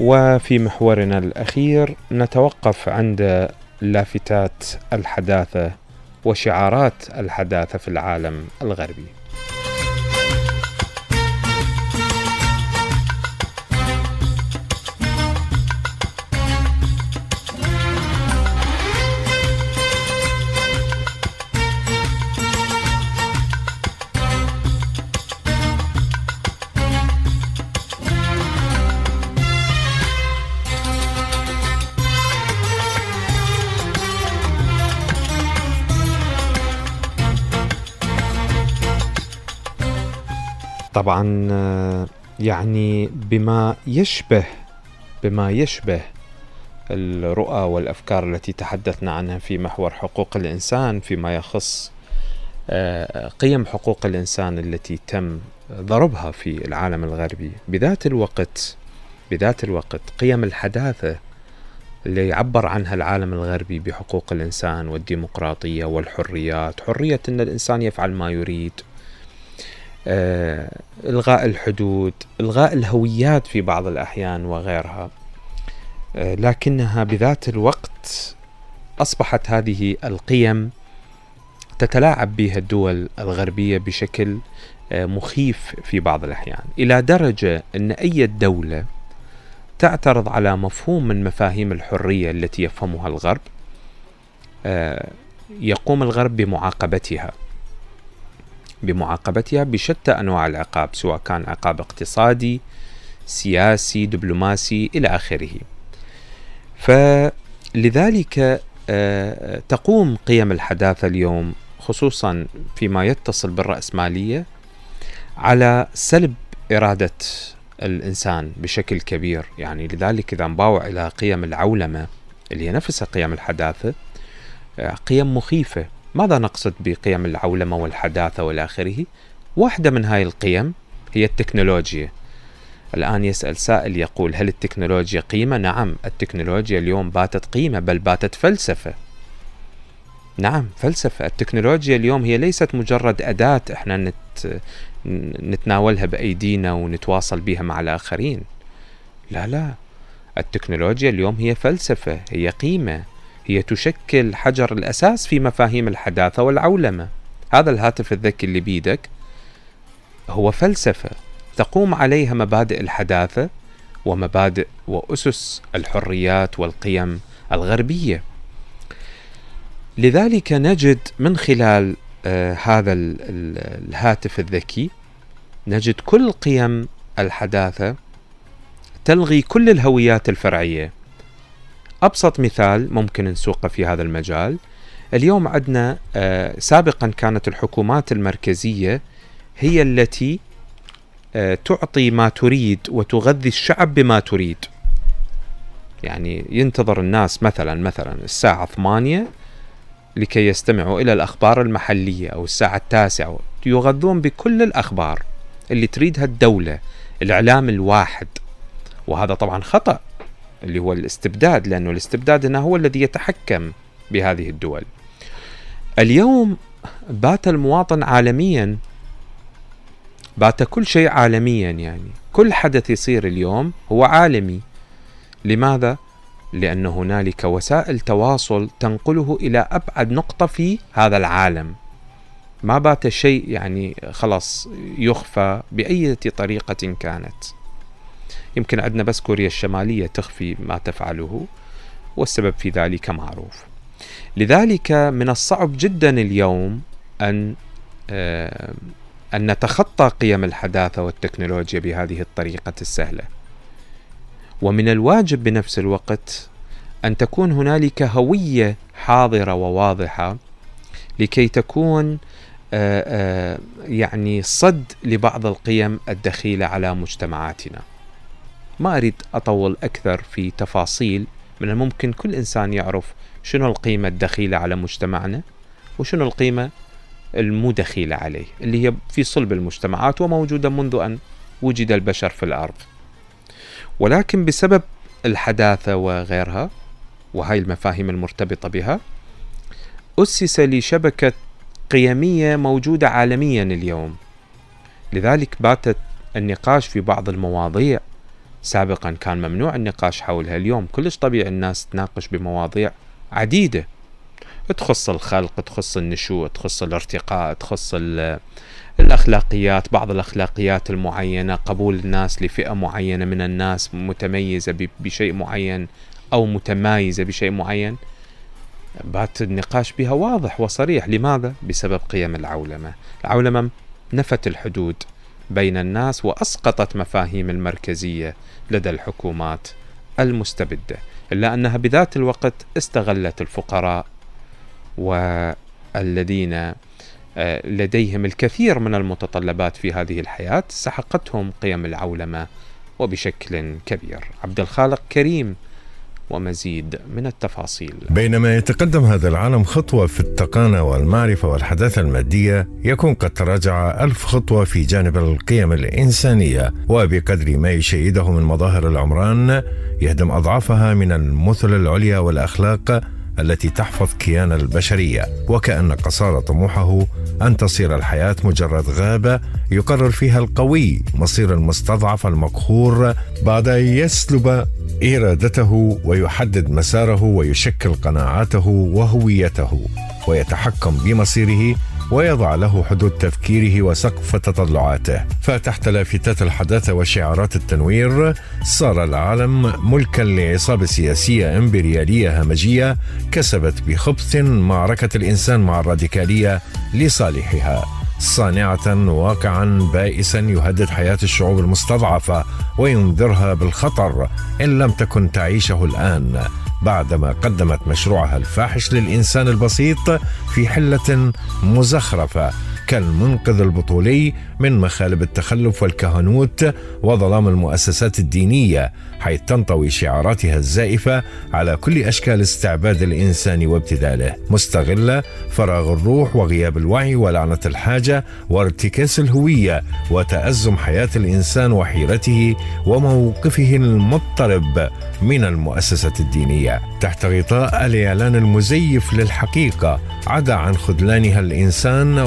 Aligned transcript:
وفي 0.00 0.58
محورنا 0.58 1.18
الأخير 1.18 1.96
نتوقف 2.12 2.88
عند 2.88 3.48
لافتات 3.80 4.64
الحداثة 4.92 5.72
وشعارات 6.24 6.94
الحداثة 7.18 7.78
في 7.78 7.88
العالم 7.88 8.44
الغربي. 8.62 9.06
طبعا 41.00 41.48
يعني 42.40 43.06
بما 43.06 43.76
يشبه 43.86 44.44
بما 45.22 45.50
يشبه 45.50 46.00
الرؤى 46.90 47.62
والأفكار 47.62 48.24
التي 48.24 48.52
تحدثنا 48.52 49.12
عنها 49.12 49.38
في 49.38 49.58
محور 49.58 49.90
حقوق 49.90 50.36
الإنسان 50.36 51.00
فيما 51.00 51.34
يخص 51.34 51.92
آه، 52.70 53.28
قيم 53.28 53.66
حقوق 53.66 54.06
الإنسان 54.06 54.58
التي 54.58 54.98
تم 55.06 55.38
ضربها 55.72 56.30
في 56.30 56.66
العالم 56.66 57.04
الغربي. 57.04 57.52
بذات 57.68 58.06
الوقت 58.06 58.76
بذات 59.30 59.64
الوقت 59.64 60.00
قيم 60.18 60.44
الحداثة 60.44 61.16
اللي 62.06 62.28
يعبر 62.28 62.66
عنها 62.66 62.94
العالم 62.94 63.32
الغربي 63.32 63.78
بحقوق 63.78 64.24
الإنسان 64.32 64.88
والديمقراطية 64.88 65.84
والحريات، 65.84 66.80
حرية 66.80 67.20
إن 67.28 67.40
الإنسان 67.40 67.82
يفعل 67.82 68.12
ما 68.12 68.30
يريد، 68.30 68.72
إلغاء 70.06 71.44
الحدود 71.44 72.12
إلغاء 72.40 72.72
الهويات 72.72 73.46
في 73.46 73.60
بعض 73.60 73.86
الأحيان 73.86 74.44
وغيرها. 74.44 75.10
آه، 76.16 76.34
لكنها 76.34 77.04
بذات 77.04 77.48
الوقت 77.48 78.34
أصبحت 78.98 79.50
هذه 79.50 79.96
القيم 80.04 80.70
تتلاعب 81.78 82.36
بها 82.36 82.58
الدول 82.58 83.08
الغربية 83.18 83.78
بشكل 83.78 84.38
آه، 84.92 85.06
مخيف 85.06 85.74
في 85.84 86.00
بعض 86.00 86.24
الأحيان. 86.24 86.62
إلى 86.78 87.02
درجة 87.02 87.62
أن 87.76 87.92
أي 87.92 88.26
دولة 88.26 88.84
تعترض 89.78 90.28
على 90.28 90.56
مفهوم 90.56 91.08
من 91.08 91.24
مفاهيم 91.24 91.72
الحرية 91.72 92.30
التي 92.30 92.62
يفهمها 92.62 93.08
الغرب 93.08 93.40
يقوم 95.60 96.02
الغرب 96.02 96.36
بمعاقبتها. 96.36 97.32
بمعاقبتها 98.82 99.64
بشتى 99.64 100.10
أنواع 100.12 100.46
العقاب 100.46 100.88
سواء 100.92 101.18
كان 101.18 101.44
عقاب 101.48 101.80
اقتصادي 101.80 102.60
سياسي 103.26 104.06
دبلوماسي 104.06 104.90
إلى 104.94 105.08
آخره. 105.08 105.50
فلذلك 106.76 108.60
آه، 108.90 109.62
تقوم 109.68 110.16
قيم 110.16 110.52
الحداثة 110.52 111.08
اليوم 111.08 111.54
خصوصا 111.78 112.46
فيما 112.76 113.06
يتصل 113.06 113.50
بالرأسمالية 113.50 114.46
على 115.36 115.86
سلب 115.94 116.34
إرادة 116.72 117.10
الإنسان 117.82 118.52
بشكل 118.56 119.00
كبير، 119.00 119.44
يعني 119.58 119.86
لذلك 119.86 120.32
إذا 120.32 120.46
نباوع 120.46 120.86
إلى 120.86 121.08
قيم 121.08 121.44
العولمة 121.44 122.06
اللي 122.52 122.68
هي 122.68 122.72
نفسها 122.72 123.06
قيم 123.06 123.32
الحداثة 123.32 123.94
آه، 124.78 124.94
قيم 124.94 125.36
مخيفة 125.36 125.86
ماذا 126.14 126.38
نقصد 126.38 126.74
بقيم 126.80 127.24
العولمة 127.26 127.76
والحداثة 127.76 128.42
والى 128.42 128.64
آخره 128.64 129.04
واحدة 129.56 129.90
من 129.90 130.04
هاي 130.04 130.22
القيم 130.22 130.74
هي 131.12 131.24
التكنولوجيا. 131.24 132.12
الآن 132.94 133.24
يسأل 133.24 133.56
سائل 133.56 133.96
يقول 133.96 134.34
هل 134.34 134.48
التكنولوجيا 134.48 135.20
قيمة؟ 135.20 135.56
نعم 135.56 135.96
التكنولوجيا 136.04 136.78
اليوم 136.78 137.10
باتت 137.10 137.46
قيمة 137.46 137.78
بل 137.78 137.98
باتت 137.98 138.34
فلسفة. 138.34 138.94
نعم 140.38 140.68
فلسفة. 140.76 141.26
التكنولوجيا 141.26 141.96
اليوم 141.96 142.24
هي 142.24 142.38
ليست 142.38 142.74
مجرد 142.74 143.22
أداة 143.22 143.62
إحنا 143.72 143.96
نت 143.96 144.60
نتناولها 145.40 146.06
بأيدينا 146.06 146.72
ونتواصل 146.72 147.40
بها 147.40 147.62
مع 147.62 147.80
الآخرين. 147.80 148.40
لا 149.30 149.46
لا. 149.46 149.74
التكنولوجيا 150.38 151.10
اليوم 151.10 151.36
هي 151.36 151.54
فلسفة 151.54 152.20
هي 152.30 152.48
قيمة. 152.48 153.02
هي 153.46 153.62
تشكل 153.62 154.34
حجر 154.34 154.72
الأساس 154.72 155.26
في 155.26 155.40
مفاهيم 155.40 155.88
الحداثة 155.88 156.42
والعولمة. 156.42 157.08
هذا 157.52 157.70
الهاتف 157.70 158.12
الذكي 158.12 158.46
اللي 158.46 158.60
بيدك 158.60 159.08
هو 160.30 160.50
فلسفة 160.50 161.10
تقوم 161.56 161.94
عليها 161.94 162.34
مبادئ 162.34 162.80
الحداثة 162.80 163.48
ومبادئ 164.04 164.66
وأسس 164.88 165.62
الحريات 165.74 166.58
والقيم 166.58 167.20
الغربية. 167.52 168.22
لذلك 169.98 170.52
نجد 170.52 170.98
من 171.18 171.36
خلال 171.36 171.96
آه 172.26 172.54
هذا 172.54 172.92
الهاتف 172.92 174.40
الذكي 174.40 174.90
نجد 175.66 175.94
كل 176.06 176.32
قيم 176.32 176.88
الحداثة 177.18 177.96
تلغي 179.04 179.42
كل 179.42 179.70
الهويات 179.70 180.28
الفرعية. 180.28 180.92
أبسط 182.02 182.40
مثال 182.40 182.94
ممكن 182.94 183.24
نسوقه 183.24 183.68
في 183.68 183.86
هذا 183.86 184.02
المجال. 184.02 184.58
اليوم 185.14 185.48
عندنا 185.48 185.98
آه 186.16 186.54
سابقا 186.58 187.12
كانت 187.16 187.48
الحكومات 187.48 188.12
المركزية 188.12 189.00
هي 189.58 189.82
التي 189.82 190.40
آه 191.36 191.58
تعطي 191.64 192.10
ما 192.10 192.28
تريد 192.28 192.78
وتغذي 192.88 193.48
الشعب 193.48 193.94
بما 193.94 194.20
تريد. 194.20 194.56
يعني 196.02 196.44
ينتظر 196.50 197.00
الناس 197.00 197.42
مثلا 197.42 197.74
مثلا 197.74 198.12
الساعة 198.24 198.66
8 198.66 199.26
لكي 200.16 200.46
يستمعوا 200.48 201.00
إلى 201.00 201.12
الأخبار 201.12 201.60
المحلية 201.62 202.28
أو 202.28 202.44
الساعة 202.44 202.76
التاسعة 202.76 203.38
يغذون 203.66 204.20
بكل 204.20 204.62
الأخبار 204.62 205.22
اللي 205.70 205.86
تريدها 205.86 206.24
الدولة 206.24 206.78
الإعلام 207.22 207.68
الواحد. 207.68 208.26
وهذا 209.06 209.34
طبعا 209.34 209.62
خطأ. 209.62 210.00
اللي 210.62 210.78
هو 210.78 210.92
الاستبداد 210.92 211.66
لأنه 211.68 211.90
الاستبداد 211.90 212.46
هنا 212.46 212.58
هو 212.58 212.76
الذي 212.76 213.02
يتحكم 213.02 213.72
بهذه 214.10 214.50
الدول. 214.50 214.84
اليوم 215.98 216.56
بات 217.10 217.48
المواطن 217.48 218.02
عالميا 218.02 218.78
بات 220.36 220.62
كل 220.62 220.86
شيء 220.86 221.08
عالميا 221.08 221.70
يعني. 221.70 222.10
كل 222.32 222.52
حدث 222.52 222.90
يصير 222.90 223.26
اليوم 223.26 223.72
هو 223.92 224.04
عالمي. 224.04 224.60
لماذا؟ 225.44 225.96
لأن 226.52 226.86
هنالك 226.86 227.44
وسائل 227.44 228.00
تواصل 228.00 228.70
تنقله 228.80 229.38
إلى 229.40 229.66
أبعد 229.70 230.12
نقطة 230.12 230.46
في 230.46 230.78
هذا 230.92 231.16
العالم. 231.16 231.74
ما 232.62 232.78
بات 232.78 233.08
شيء 233.08 233.48
يعني 233.48 233.96
خلاص 234.10 234.68
يخفى 234.98 235.62
بأي 235.72 236.14
طريقة 236.14 236.94
كانت. 237.00 237.59
يمكن 238.56 238.80
عندنا 238.80 239.02
بس 239.02 239.20
كوريا 239.20 239.46
الشمالية 239.46 240.06
تخفي 240.06 240.56
ما 240.58 240.78
تفعله 240.78 241.46
والسبب 242.16 242.54
في 242.58 242.70
ذلك 242.70 243.10
معروف. 243.10 243.64
لذلك 244.36 244.92
من 244.92 245.28
الصعب 245.28 245.72
جدا 245.76 246.10
اليوم 246.10 246.80
أن 247.20 247.54
آه، 248.10 248.74
أن 249.34 249.50
نتخطى 249.50 250.08
قيم 250.20 250.44
الحداثة 250.44 251.02
والتكنولوجيا 251.02 251.80
بهذه 251.80 252.20
الطريقة 252.20 252.72
السهلة. 252.80 253.22
ومن 254.62 254.88
الواجب 254.88 255.44
بنفس 255.44 255.78
الوقت 255.78 256.48
أن 257.04 257.16
تكون 257.16 257.52
هنالك 257.52 258.02
هوية 258.02 258.76
حاضرة 258.94 259.54
وواضحة 259.54 260.36
لكي 261.18 261.48
تكون 261.48 262.18
آه، 262.74 263.04
آه، 263.06 263.58
يعني 263.84 264.42
صد 264.42 264.84
لبعض 265.04 265.46
القيم 265.46 266.00
الدخيلة 266.08 266.66
على 266.66 266.94
مجتمعاتنا. 266.94 267.80
ما 268.80 268.96
أريد 268.96 269.14
أطول 269.34 269.76
أكثر 269.82 270.22
في 270.22 270.50
تفاصيل 270.50 271.26
من 271.60 271.70
الممكن 271.70 272.12
كل 272.12 272.34
إنسان 272.34 272.72
يعرف 272.72 273.14
شنو 273.42 273.66
القيمة 273.66 274.08
الدخيلة 274.08 274.56
على 274.56 274.76
مجتمعنا 274.76 275.40
وشنو 275.98 276.24
القيمة 276.24 276.70
المو 277.34 277.70
دخيلة 277.70 278.16
عليه 278.16 278.44
اللي 278.60 278.86
هي 278.86 278.94
في 279.10 279.24
صلب 279.24 279.52
المجتمعات 279.52 280.20
وموجودة 280.20 280.68
منذ 280.68 280.94
أن 280.94 281.18
وجد 281.62 281.92
البشر 281.92 282.28
في 282.30 282.42
الأرض. 282.42 282.74
ولكن 284.00 284.44
بسبب 284.44 284.82
الحداثة 285.26 285.96
وغيرها 285.96 286.70
وهاي 287.34 287.58
المفاهيم 287.58 288.10
المرتبطة 288.10 288.68
بها 288.68 289.00
أسس 290.18 290.60
لشبكة 290.60 291.32
قيمية 291.90 292.56
موجودة 292.56 293.08
عالميا 293.08 293.62
اليوم. 293.62 294.16
لذلك 295.12 295.56
باتت 295.60 295.96
النقاش 296.36 296.86
في 296.86 297.00
بعض 297.00 297.28
المواضيع 297.28 298.00
سابقا 298.62 299.10
كان 299.10 299.38
ممنوع 299.38 299.74
النقاش 299.76 300.20
حولها 300.20 300.56
اليوم. 300.56 300.86
كلش 300.92 301.16
طبيعي 301.16 301.48
الناس 301.48 301.86
تناقش 301.86 302.28
بمواضيع 302.28 302.92
عديدة. 303.32 303.86
تخص 304.76 305.10
الخلق 305.10 305.60
تخص 305.60 305.96
النشوء 305.96 306.46
تخص 306.46 306.82
الارتقاء 306.82 307.54
تخص 307.54 307.94
الأخلاقيات 309.00 309.92
بعض 309.92 310.10
الأخلاقيات 310.10 310.90
المعينة 310.90 311.54
قبول 311.54 311.94
الناس 311.94 312.42
لفئة 312.42 312.72
معينة 312.72 313.24
من 313.24 313.40
الناس 313.40 313.94
متميزة 313.94 314.88
بشيء 315.00 315.32
معين 315.32 315.88
أو 316.32 316.46
متمايزة 316.46 317.24
بشيء 317.24 317.50
معين. 317.50 317.96
بات 319.04 319.42
النقاش 319.42 319.92
بها 319.92 320.12
واضح 320.12 320.60
وصريح. 320.60 321.08
لماذا؟ 321.08 321.54
بسبب 321.68 322.00
قيم 322.08 322.34
العولمة. 322.34 322.92
العولمة 323.24 323.70
نفت 324.12 324.46
الحدود. 324.46 324.96
بين 325.50 325.76
الناس 325.76 326.24
وأسقطت 326.24 326.96
مفاهيم 326.96 327.50
المركزية 327.50 328.34
لدى 328.70 328.90
الحكومات 328.90 329.68
المستبدة 330.20 330.96
إلا 331.32 331.54
أنها 331.54 331.76
بذات 331.76 332.16
الوقت 332.16 332.54
استغلت 332.76 333.40
الفقراء 333.40 334.06
والذين 334.98 336.72
آه، 337.36 337.66
لديهم 337.66 338.24
الكثير 338.24 338.78
من 338.78 338.94
المتطلبات 338.94 339.76
في 339.76 339.92
هذه 339.92 340.20
الحياة 340.20 340.64
سحقتهم 340.68 341.52
قيم 341.62 341.84
العولمة 341.84 342.46
وبشكل 342.98 343.74
كبير. 343.86 344.24
عبد 344.44 344.60
الخالق 344.60 345.02
كريم 345.12 345.56
ومزيد 346.30 346.98
من 347.16 347.26
التفاصيل. 347.26 347.94
بينما 348.10 348.56
يتقدم 348.56 349.04
هذا 349.04 349.28
العالم 349.28 349.64
خطوة 349.64 350.06
في 350.06 350.20
التقانة 350.20 350.82
والمعرفة 350.82 351.48
والحداثة 351.48 352.00
المادية 352.00 352.68
يكون 352.84 353.14
قد 353.14 353.30
تراجع 353.30 354.04
ألف 354.04 354.24
خطوة 354.24 354.64
في 354.64 354.82
جانب 354.82 355.16
القيم 355.18 355.72
الإنسانية. 355.72 356.72
وبقدر 356.88 357.58
ما 357.58 357.70
يشيده 357.70 358.30
من 358.30 358.42
مظاهر 358.42 358.88
العمران 358.88 359.62
يهدم 360.00 360.30
أضعافها 360.30 360.94
من 360.94 361.12
المثل 361.12 361.74
العليا 361.76 362.18
والأخلاق 362.18 363.00
التي 363.38 363.70
تحفظ 363.70 364.08
كيان 364.18 364.52
البشرية. 364.52 365.24
وكأن 365.48 365.92
قصارى 365.92 366.40
طموحه 366.40 367.06
أن 367.42 367.56
تصير 367.56 367.96
الحياة 367.96 368.36
مجرد 368.44 368.84
غابة 368.90 369.40
يقرر 369.70 370.10
فيها 370.10 370.38
القوي 370.38 371.02
مصير 371.14 371.54
المستضعف 371.54 372.26
المقهور 372.26 373.14
بعد 373.42 373.68
أن 373.68 373.86
يسلب 373.86 374.66
إرادته 375.04 376.00
ويحدد 376.04 376.70
مساره 376.70 377.22
ويشكل 377.22 377.94
قناعاته 377.94 378.68
وهويته 378.68 379.88
ويتحكم 380.28 380.98
بمصيره 381.04 381.76
ويضع 382.10 382.54
له 382.54 382.84
حدود 382.84 383.10
تفكيره 383.10 383.82
وسقف 383.82 384.36
تطلعاته. 384.36 385.24
فتحت 385.42 385.88
لافتات 385.88 386.42
الحداثة 386.42 386.92
وشعارات 386.92 387.56
التنوير 387.56 388.34
صار 388.62 389.04
العالم 389.04 389.90
ملكا 389.92 390.22
لعصابة 390.22 390.86
سياسية 390.86 391.58
إمبريالية 391.58 392.42
همجية 392.42 392.96
كسبت 393.32 393.82
بخبث 393.82 394.36
معركة 394.36 395.16
الإنسان 395.16 395.60
مع 395.60 395.80
الراديكالية 395.80 396.60
لصالحها. 396.94 397.99
صانعة 398.20 399.10
واقعا 399.10 399.90
بائسا 399.92 400.38
يهدد 400.40 400.88
حياة 400.88 401.18
الشعوب 401.22 401.58
المستضعفة 401.58 402.44
وينذرها 402.78 403.54
بالخطر 403.54 404.28
إن 404.60 404.78
لم 404.78 404.90
تكن 404.90 405.32
تعيشه 405.32 405.84
الآن 405.84 406.44
بعدما 406.82 407.32
قدمت 407.32 407.88
مشروعها 407.88 408.36
الفاحش 408.36 408.92
للإنسان 408.92 409.48
البسيط 409.48 410.20
في 410.54 410.68
حلة 410.68 411.32
مزخرفة. 411.62 412.50
كالمنقذ 412.90 413.60
البطولي 413.60 414.32
من 414.60 414.78
مخالب 414.78 415.22
التخلف 415.22 415.82
والكهنوت 415.82 416.74
وظلام 417.02 417.48
المؤسسات 417.48 418.18
الدينية 418.18 418.92
حيث 419.20 419.40
تنطوي 419.46 419.90
شعاراتها 419.90 420.56
الزائفة 420.56 421.22
على 421.52 421.76
كل 421.76 422.02
أشكال 422.02 422.40
استعباد 422.40 423.02
الإنسان 423.02 423.66
وابتذاله. 423.66 424.34
مستغله 424.50 425.22
فراغ 425.50 425.92
الروح 425.92 426.36
وغياب 426.36 426.76
الوعي 426.76 427.14
ولعنة 427.14 427.58
الحاجة 427.66 428.24
وارتكاس 428.50 429.20
الهوية 429.20 429.82
وتأزم 430.10 430.76
حياة 430.76 431.08
الإنسان 431.16 431.72
وحيرته 431.72 432.56
وموقفه 432.86 433.76
المضطرب 433.76 434.88
من 435.22 435.44
المؤسسه 435.44 436.12
الدينية. 436.20 436.80
تحت 437.00 437.24
غطاء 437.24 437.86
الإعلان 437.86 438.34
المزيف 438.36 439.14
للحقيقة 439.14 440.00
عدا 440.26 440.54
عن 440.54 440.76
خذلانها 440.76 441.40
الإنسان 441.40 442.18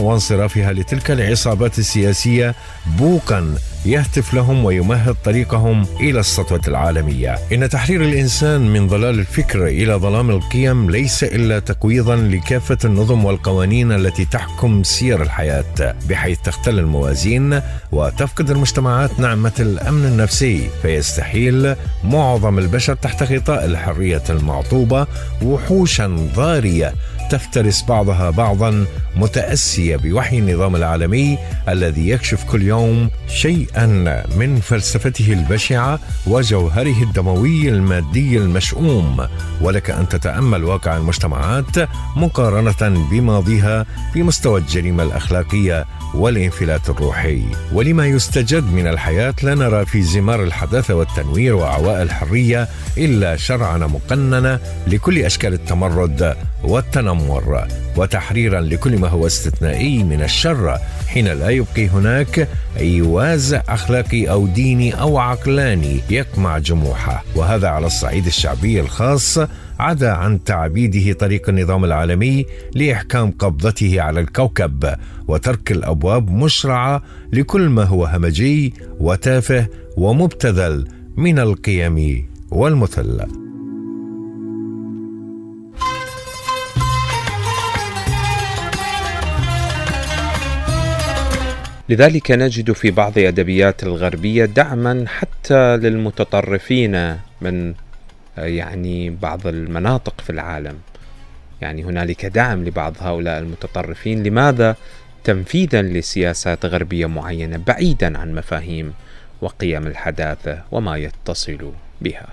وانصرافها 0.57 0.73
لتلك 0.73 1.11
العصابات 1.11 1.79
السياسية 1.79 2.55
بوقا 2.97 3.55
يهتف 3.85 4.33
لهم 4.33 4.65
ويمهد 4.65 5.15
طريقهم 5.25 5.85
إلى 5.99 6.19
السطوة 6.19 6.61
العالمية. 6.67 7.35
إن 7.53 7.69
تحرير 7.69 8.01
الإنسان 8.01 8.61
من 8.61 8.87
ضلال 8.87 9.19
الفكر 9.19 9.67
إلى 9.67 9.93
ظلام 9.93 10.29
القيم 10.29 10.89
ليس 10.89 11.23
إلا 11.23 11.59
تقويضا 11.59 12.15
لكافة 12.15 12.77
النظم 12.85 13.25
والقوانين 13.25 13.91
التي 13.91 14.25
تحكم 14.25 14.83
سير 14.83 15.21
الحياة، 15.21 15.95
بحيث 16.09 16.39
تختل 16.39 16.79
الموازين 16.79 17.61
وتفقد 17.91 18.49
المجتمعات 18.49 19.19
نعمة 19.19 19.51
الأمن 19.59 20.05
النفسي، 20.05 20.69
فيستحيل 20.81 21.75
معظم 22.03 22.59
البشر 22.59 22.95
تحت 22.95 23.23
غطاء 23.23 23.65
الحرية 23.65 24.23
المعطوبة 24.29 25.07
وحوشا 25.41 26.27
ضارية 26.35 26.93
تفترس 27.33 27.83
بعضها 27.83 28.29
بعضا 28.29 28.85
متأسية 29.15 29.95
بوحي 29.95 30.39
النظام 30.39 30.75
العالمي 30.75 31.37
الذي 31.69 32.09
يكشف 32.09 32.43
كل 32.43 32.61
يوم 32.61 33.09
شيئا 33.27 33.87
من 34.35 34.59
فلسفته 34.59 35.33
البشعة 35.33 35.99
وجوهره 36.27 37.03
الدموي 37.03 37.69
المادي 37.69 38.37
المشؤوم. 38.37 39.27
ولك 39.61 39.89
أن 39.89 40.09
تتأمل 40.09 40.63
واقع 40.63 40.97
المجتمعات 40.97 41.89
مقارنة 42.15 43.07
بماضيها 43.11 43.85
بمستوى 44.15 44.59
الجريمة 44.59 45.03
الأخلاقية 45.03 45.85
والانفلات 46.13 46.89
الروحي. 46.89 47.43
ولما 47.73 48.07
يستجد 48.07 48.63
من 48.73 48.87
الحياة 48.87 49.35
لا 49.43 49.55
نرى 49.55 49.85
في 49.85 50.01
زمار 50.01 50.43
الحداثة 50.43 50.93
والتنوير 50.93 51.55
وعواء 51.55 52.01
الحرية 52.01 52.67
إلا 52.97 53.35
شرعنة 53.35 53.87
مقننة 53.87 54.59
لكل 54.87 55.19
أشكال 55.19 55.53
التمرد 55.53 56.35
والتنمر 56.63 57.67
وتحريرا 57.97 58.61
لكل 58.61 58.97
ما 58.97 59.07
هو 59.07 59.27
استثنائي 59.27 60.03
من 60.03 60.21
الشر 60.23 60.77
حين 61.07 61.27
لا 61.27 61.49
يبقي 61.49 61.87
هناك 61.87 62.47
أي 62.77 63.01
وازع 63.01 63.61
أخلاقي 63.69 64.29
أو 64.29 64.47
ديني 64.47 64.99
أو 65.01 65.17
عقلاني 65.17 65.99
يقمع 66.09 66.57
جموحه. 66.57 67.23
وهذا 67.35 67.67
على 67.67 67.87
الصعيد 67.87 68.25
الشعبي 68.25 68.79
الخاص 68.79 69.39
عدا 69.79 70.11
عن 70.11 70.43
تعبيده 70.43 71.13
طريق 71.13 71.49
النظام 71.49 71.85
العالمي 71.85 72.45
لإحكام 72.75 73.31
قبضته 73.31 74.01
على 74.01 74.19
الكوكب 74.19 74.95
وترك 75.27 75.71
الأبواب 75.71 76.31
مشرعة 76.31 77.03
لكل 77.33 77.69
ما 77.69 77.83
هو 77.83 78.05
همجي 78.05 78.73
وتافه 78.99 79.67
ومبتذل 79.97 80.87
من 81.17 81.39
القيم 81.39 82.27
والمثل 82.51 83.42
لذلك 91.89 92.31
نجد 92.31 92.71
في 92.71 92.91
بعض 92.91 93.17
أدبيات 93.17 93.83
الغربية 93.83 94.45
دعما 94.45 95.05
حتى 95.07 95.77
للمتطرفين 95.77 97.17
من 97.41 97.73
يعني 98.37 99.09
بعض 99.09 99.47
المناطق 99.47 100.21
في 100.21 100.29
العالم. 100.29 100.77
يعني 101.61 101.83
هنالك 101.83 102.25
دعم 102.25 102.63
لبعض 102.63 102.93
هؤلاء 102.99 103.39
المتطرفين. 103.39 104.23
لماذا؟ 104.23 104.75
تنفيذا 105.23 105.81
لسياسات 105.81 106.65
غربية 106.65 107.05
معينة 107.05 107.57
بعيدا 107.67 108.17
عن 108.17 108.35
مفاهيم 108.35 108.93
وقيم 109.41 109.87
الحداثة 109.87 110.63
وما 110.71 110.97
يتصل 110.97 111.71
بها. 112.01 112.27